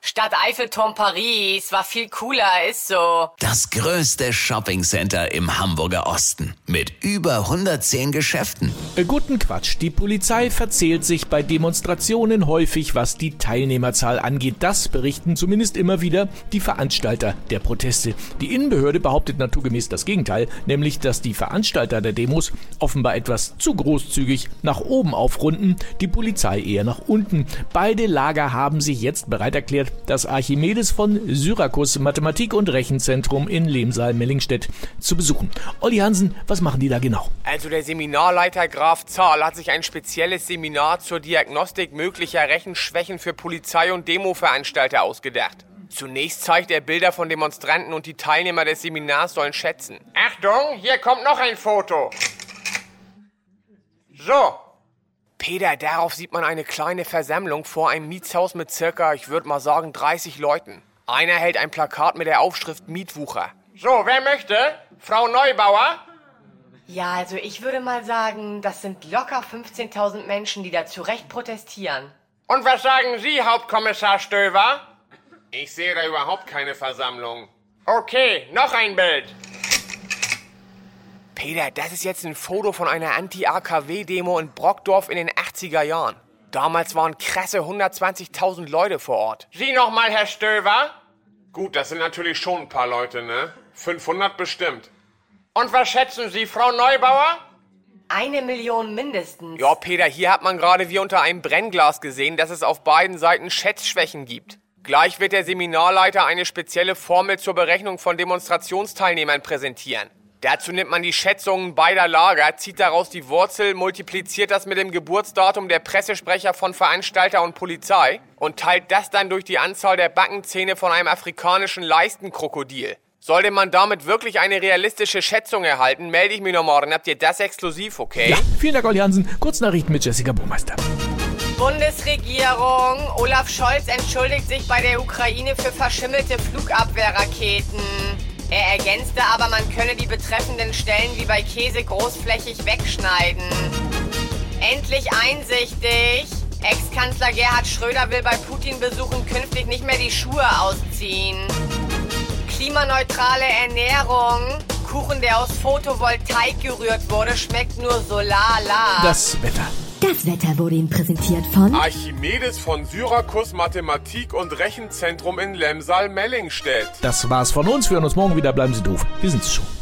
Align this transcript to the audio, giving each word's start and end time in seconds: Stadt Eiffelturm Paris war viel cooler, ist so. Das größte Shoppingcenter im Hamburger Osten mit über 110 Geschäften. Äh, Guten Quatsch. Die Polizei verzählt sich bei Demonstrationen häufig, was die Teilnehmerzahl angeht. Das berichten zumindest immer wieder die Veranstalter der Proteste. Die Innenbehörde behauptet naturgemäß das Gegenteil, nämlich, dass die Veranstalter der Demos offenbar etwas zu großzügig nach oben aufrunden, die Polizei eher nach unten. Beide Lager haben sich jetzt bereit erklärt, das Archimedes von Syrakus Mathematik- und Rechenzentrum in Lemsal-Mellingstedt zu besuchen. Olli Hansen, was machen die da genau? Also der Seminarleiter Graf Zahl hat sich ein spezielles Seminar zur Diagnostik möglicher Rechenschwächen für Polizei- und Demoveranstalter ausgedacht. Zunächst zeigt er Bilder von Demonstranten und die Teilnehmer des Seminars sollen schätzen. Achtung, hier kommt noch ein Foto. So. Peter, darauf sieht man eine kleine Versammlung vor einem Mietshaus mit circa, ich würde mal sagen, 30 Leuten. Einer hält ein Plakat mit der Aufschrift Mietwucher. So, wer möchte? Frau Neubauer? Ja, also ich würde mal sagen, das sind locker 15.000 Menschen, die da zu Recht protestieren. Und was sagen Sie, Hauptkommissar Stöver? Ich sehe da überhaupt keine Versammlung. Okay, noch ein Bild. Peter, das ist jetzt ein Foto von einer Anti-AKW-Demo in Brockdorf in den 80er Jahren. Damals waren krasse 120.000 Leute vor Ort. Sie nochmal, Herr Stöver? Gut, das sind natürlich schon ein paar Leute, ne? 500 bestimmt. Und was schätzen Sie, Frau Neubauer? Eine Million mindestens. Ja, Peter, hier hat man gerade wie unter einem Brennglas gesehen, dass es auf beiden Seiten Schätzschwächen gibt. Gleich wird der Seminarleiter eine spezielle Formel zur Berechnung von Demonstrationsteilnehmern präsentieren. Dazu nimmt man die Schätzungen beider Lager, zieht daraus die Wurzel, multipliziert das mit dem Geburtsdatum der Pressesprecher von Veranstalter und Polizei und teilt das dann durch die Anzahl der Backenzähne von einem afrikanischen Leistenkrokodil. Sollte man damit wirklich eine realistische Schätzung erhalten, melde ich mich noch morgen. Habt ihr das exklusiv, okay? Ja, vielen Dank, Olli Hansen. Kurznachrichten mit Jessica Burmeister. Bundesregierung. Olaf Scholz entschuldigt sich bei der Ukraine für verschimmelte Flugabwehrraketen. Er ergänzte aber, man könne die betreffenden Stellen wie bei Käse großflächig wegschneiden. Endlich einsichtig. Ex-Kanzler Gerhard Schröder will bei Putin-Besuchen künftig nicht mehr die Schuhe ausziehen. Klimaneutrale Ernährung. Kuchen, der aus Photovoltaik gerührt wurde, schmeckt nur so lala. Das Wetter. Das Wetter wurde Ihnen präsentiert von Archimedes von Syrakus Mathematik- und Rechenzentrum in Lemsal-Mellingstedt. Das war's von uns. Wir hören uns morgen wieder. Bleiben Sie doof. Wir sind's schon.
Stadt 0.00 0.32
Eiffelturm 0.46 0.94
Paris 0.94 1.72
war 1.72 1.82
viel 1.82 2.08
cooler, 2.08 2.68
ist 2.70 2.86
so. 2.86 3.30
Das 3.40 3.68
größte 3.70 4.32
Shoppingcenter 4.32 5.32
im 5.32 5.58
Hamburger 5.58 6.06
Osten 6.06 6.54
mit 6.66 6.92
über 7.02 7.38
110 7.40 8.12
Geschäften. 8.12 8.72
Äh, 8.94 9.04
Guten 9.04 9.40
Quatsch. 9.40 9.76
Die 9.80 9.90
Polizei 9.90 10.50
verzählt 10.50 11.04
sich 11.04 11.26
bei 11.26 11.42
Demonstrationen 11.42 12.46
häufig, 12.46 12.94
was 12.94 13.16
die 13.16 13.38
Teilnehmerzahl 13.38 14.20
angeht. 14.20 14.56
Das 14.60 14.88
berichten 14.88 15.34
zumindest 15.34 15.76
immer 15.76 16.00
wieder 16.00 16.28
die 16.52 16.60
Veranstalter 16.60 17.34
der 17.50 17.58
Proteste. 17.58 18.14
Die 18.40 18.54
Innenbehörde 18.54 19.00
behauptet 19.00 19.38
naturgemäß 19.38 19.88
das 19.88 20.04
Gegenteil, 20.04 20.48
nämlich, 20.66 21.00
dass 21.00 21.22
die 21.22 21.34
Veranstalter 21.34 22.00
der 22.00 22.12
Demos 22.12 22.52
offenbar 22.78 23.16
etwas 23.16 23.58
zu 23.58 23.74
großzügig 23.74 24.48
nach 24.62 24.80
oben 24.80 25.12
aufrunden, 25.12 25.76
die 26.00 26.08
Polizei 26.08 26.60
eher 26.60 26.84
nach 26.84 27.00
unten. 27.08 27.46
Beide 27.72 28.06
Lager 28.06 28.52
haben 28.52 28.80
sich 28.80 29.02
jetzt 29.02 29.28
bereit 29.28 29.56
erklärt, 29.56 29.87
das 30.06 30.26
Archimedes 30.26 30.90
von 30.90 31.20
Syrakus 31.34 31.98
Mathematik- 31.98 32.54
und 32.54 32.68
Rechenzentrum 32.68 33.48
in 33.48 33.66
Lemsal-Mellingstedt 33.66 34.68
zu 34.98 35.16
besuchen. 35.16 35.50
Olli 35.80 35.98
Hansen, 35.98 36.34
was 36.46 36.60
machen 36.60 36.80
die 36.80 36.88
da 36.88 36.98
genau? 36.98 37.28
Also 37.44 37.68
der 37.68 37.82
Seminarleiter 37.82 38.68
Graf 38.68 39.06
Zahl 39.06 39.44
hat 39.44 39.56
sich 39.56 39.70
ein 39.70 39.82
spezielles 39.82 40.46
Seminar 40.46 41.00
zur 41.00 41.20
Diagnostik 41.20 41.92
möglicher 41.92 42.48
Rechenschwächen 42.48 43.18
für 43.18 43.34
Polizei- 43.34 43.92
und 43.92 44.08
Demoveranstalter 44.08 45.02
ausgedacht. 45.02 45.64
Zunächst 45.88 46.42
zeigt 46.42 46.70
er 46.70 46.80
Bilder 46.80 47.12
von 47.12 47.28
Demonstranten 47.28 47.92
und 47.94 48.06
die 48.06 48.14
Teilnehmer 48.14 48.64
des 48.64 48.82
Seminars 48.82 49.34
sollen 49.34 49.52
schätzen. 49.52 49.98
Achtung, 50.14 50.78
hier 50.78 50.98
kommt 50.98 51.24
noch 51.24 51.38
ein 51.38 51.56
Foto. 51.56 52.10
So. 54.12 54.67
Peter, 55.48 55.78
darauf 55.78 56.12
sieht 56.12 56.34
man 56.34 56.44
eine 56.44 56.62
kleine 56.62 57.06
Versammlung 57.06 57.64
vor 57.64 57.88
einem 57.88 58.06
Mietshaus 58.06 58.54
mit 58.54 58.70
circa, 58.70 59.14
ich 59.14 59.30
würde 59.30 59.48
mal 59.48 59.60
sagen, 59.60 59.94
30 59.94 60.36
Leuten. 60.36 60.82
Einer 61.06 61.36
hält 61.36 61.56
ein 61.56 61.70
Plakat 61.70 62.18
mit 62.18 62.26
der 62.26 62.42
Aufschrift 62.42 62.86
Mietwucher. 62.86 63.50
So, 63.74 63.88
wer 64.04 64.20
möchte? 64.20 64.54
Frau 64.98 65.26
Neubauer? 65.26 66.00
Ja, 66.86 67.14
also 67.14 67.36
ich 67.36 67.62
würde 67.62 67.80
mal 67.80 68.04
sagen, 68.04 68.60
das 68.60 68.82
sind 68.82 69.10
locker 69.10 69.42
15.000 69.42 70.26
Menschen, 70.26 70.64
die 70.64 70.70
da 70.70 70.84
zu 70.84 71.00
Recht 71.00 71.30
protestieren. 71.30 72.12
Und 72.46 72.66
was 72.66 72.82
sagen 72.82 73.16
Sie, 73.16 73.40
Hauptkommissar 73.40 74.18
Stöver? 74.18 74.86
Ich 75.50 75.74
sehe 75.74 75.94
da 75.94 76.06
überhaupt 76.06 76.46
keine 76.46 76.74
Versammlung. 76.74 77.48
Okay, 77.86 78.48
noch 78.52 78.74
ein 78.74 78.94
Bild. 78.94 79.34
Peter, 81.38 81.70
das 81.70 81.92
ist 81.92 82.02
jetzt 82.02 82.26
ein 82.26 82.34
Foto 82.34 82.72
von 82.72 82.88
einer 82.88 83.14
Anti-AKW-Demo 83.14 84.40
in 84.40 84.50
Brockdorf 84.50 85.08
in 85.08 85.16
den 85.16 85.30
80er 85.58 85.82
Jahren. 85.82 86.16
Damals 86.50 86.94
waren 86.94 87.18
krasse 87.18 87.60
120.000 87.60 88.68
Leute 88.68 88.98
vor 88.98 89.16
Ort. 89.18 89.48
Sie 89.52 89.72
nochmal, 89.72 90.10
Herr 90.10 90.26
Stöver? 90.26 90.90
Gut, 91.52 91.76
das 91.76 91.90
sind 91.90 91.98
natürlich 91.98 92.38
schon 92.38 92.62
ein 92.62 92.68
paar 92.68 92.86
Leute, 92.86 93.22
ne? 93.22 93.52
500 93.74 94.36
bestimmt. 94.36 94.90
Und 95.54 95.72
was 95.72 95.88
schätzen 95.88 96.30
Sie, 96.30 96.46
Frau 96.46 96.70
Neubauer? 96.72 97.38
Eine 98.08 98.40
Million 98.40 98.94
mindestens. 98.94 99.60
Ja, 99.60 99.74
Peter, 99.74 100.06
hier 100.06 100.32
hat 100.32 100.42
man 100.42 100.56
gerade 100.56 100.88
wie 100.88 100.98
unter 100.98 101.20
einem 101.20 101.42
Brennglas 101.42 102.00
gesehen, 102.00 102.38
dass 102.38 102.48
es 102.48 102.62
auf 102.62 102.82
beiden 102.82 103.18
Seiten 103.18 103.50
Schätzschwächen 103.50 104.24
gibt. 104.24 104.58
Gleich 104.82 105.20
wird 105.20 105.32
der 105.32 105.44
Seminarleiter 105.44 106.24
eine 106.24 106.46
spezielle 106.46 106.94
Formel 106.94 107.38
zur 107.38 107.54
Berechnung 107.54 107.98
von 107.98 108.16
Demonstrationsteilnehmern 108.16 109.42
präsentieren. 109.42 110.08
Dazu 110.40 110.70
nimmt 110.70 110.88
man 110.88 111.02
die 111.02 111.12
Schätzungen 111.12 111.74
beider 111.74 112.06
Lager, 112.06 112.56
zieht 112.56 112.78
daraus 112.78 113.10
die 113.10 113.26
Wurzel, 113.26 113.74
multipliziert 113.74 114.52
das 114.52 114.66
mit 114.66 114.78
dem 114.78 114.92
Geburtsdatum 114.92 115.68
der 115.68 115.80
Pressesprecher 115.80 116.54
von 116.54 116.74
Veranstalter 116.74 117.42
und 117.42 117.56
Polizei 117.56 118.20
und 118.36 118.56
teilt 118.56 118.84
das 118.92 119.10
dann 119.10 119.30
durch 119.30 119.42
die 119.42 119.58
Anzahl 119.58 119.96
der 119.96 120.08
Backenzähne 120.08 120.76
von 120.76 120.92
einem 120.92 121.08
afrikanischen 121.08 121.82
Leistenkrokodil. 121.82 122.96
Sollte 123.18 123.50
man 123.50 123.72
damit 123.72 124.06
wirklich 124.06 124.38
eine 124.38 124.62
realistische 124.62 125.22
Schätzung 125.22 125.64
erhalten, 125.64 126.08
melde 126.08 126.34
ich 126.34 126.40
mich 126.40 126.54
noch 126.54 126.62
morgen. 126.62 126.94
Habt 126.94 127.08
ihr 127.08 127.18
das 127.18 127.40
exklusiv, 127.40 127.98
okay? 127.98 128.30
Ja, 128.30 128.38
vielen 128.60 128.74
Dank, 128.74 128.86
Olli 128.86 129.00
Hansen. 129.00 129.28
Kurznachrichten 129.40 129.92
mit 129.92 130.04
Jessica 130.04 130.30
Burmeister. 130.30 130.76
Bundesregierung. 131.58 133.10
Olaf 133.16 133.48
Scholz 133.48 133.88
entschuldigt 133.88 134.46
sich 134.46 134.68
bei 134.68 134.82
der 134.82 135.00
Ukraine 135.00 135.56
für 135.56 135.72
verschimmelte 135.72 136.38
Flugabwehrraketen. 136.38 137.80
Er 138.50 138.78
ergänzte 138.78 139.22
aber, 139.22 139.48
man 139.48 139.68
könne 139.74 139.94
die 139.94 140.06
betreffenden 140.06 140.72
Stellen 140.72 141.16
wie 141.16 141.26
bei 141.26 141.42
Käse 141.42 141.84
großflächig 141.84 142.64
wegschneiden. 142.64 143.42
Endlich 144.60 145.06
einsichtig. 145.12 146.26
Ex-Kanzler 146.62 147.32
Gerhard 147.32 147.66
Schröder 147.66 148.10
will 148.10 148.22
bei 148.22 148.36
Putin-Besuchen 148.36 149.24
künftig 149.26 149.66
nicht 149.66 149.84
mehr 149.84 149.98
die 149.98 150.10
Schuhe 150.10 150.44
ausziehen. 150.60 151.38
Klimaneutrale 152.56 153.44
Ernährung. 153.44 154.58
Kuchen, 154.90 155.20
der 155.20 155.38
aus 155.38 155.50
Photovoltaik 155.62 156.60
gerührt 156.62 157.08
wurde, 157.10 157.36
schmeckt 157.36 157.76
nur 157.78 158.02
so 158.08 158.16
lala. 158.20 159.02
Das 159.02 159.40
Wetter. 159.42 159.66
Das 160.00 160.26
Wetter 160.26 160.56
wurde 160.58 160.76
Ihnen 160.76 160.88
präsentiert 160.88 161.44
von 161.46 161.74
Archimedes 161.74 162.58
von 162.58 162.84
Syrakus 162.84 163.52
Mathematik- 163.52 164.32
und 164.32 164.56
Rechenzentrum 164.58 165.40
in 165.40 165.54
Lemsal-Mellingstedt. 165.54 166.88
Das 167.00 167.28
war's 167.28 167.50
von 167.50 167.66
uns. 167.66 167.90
Wir 167.90 167.96
hören 167.96 168.04
uns 168.04 168.14
morgen 168.14 168.36
wieder. 168.36 168.52
Bleiben 168.52 168.74
Sie 168.74 168.82
doof. 168.82 169.04
Wir 169.20 169.30
sind's 169.30 169.54
schon. 169.54 169.77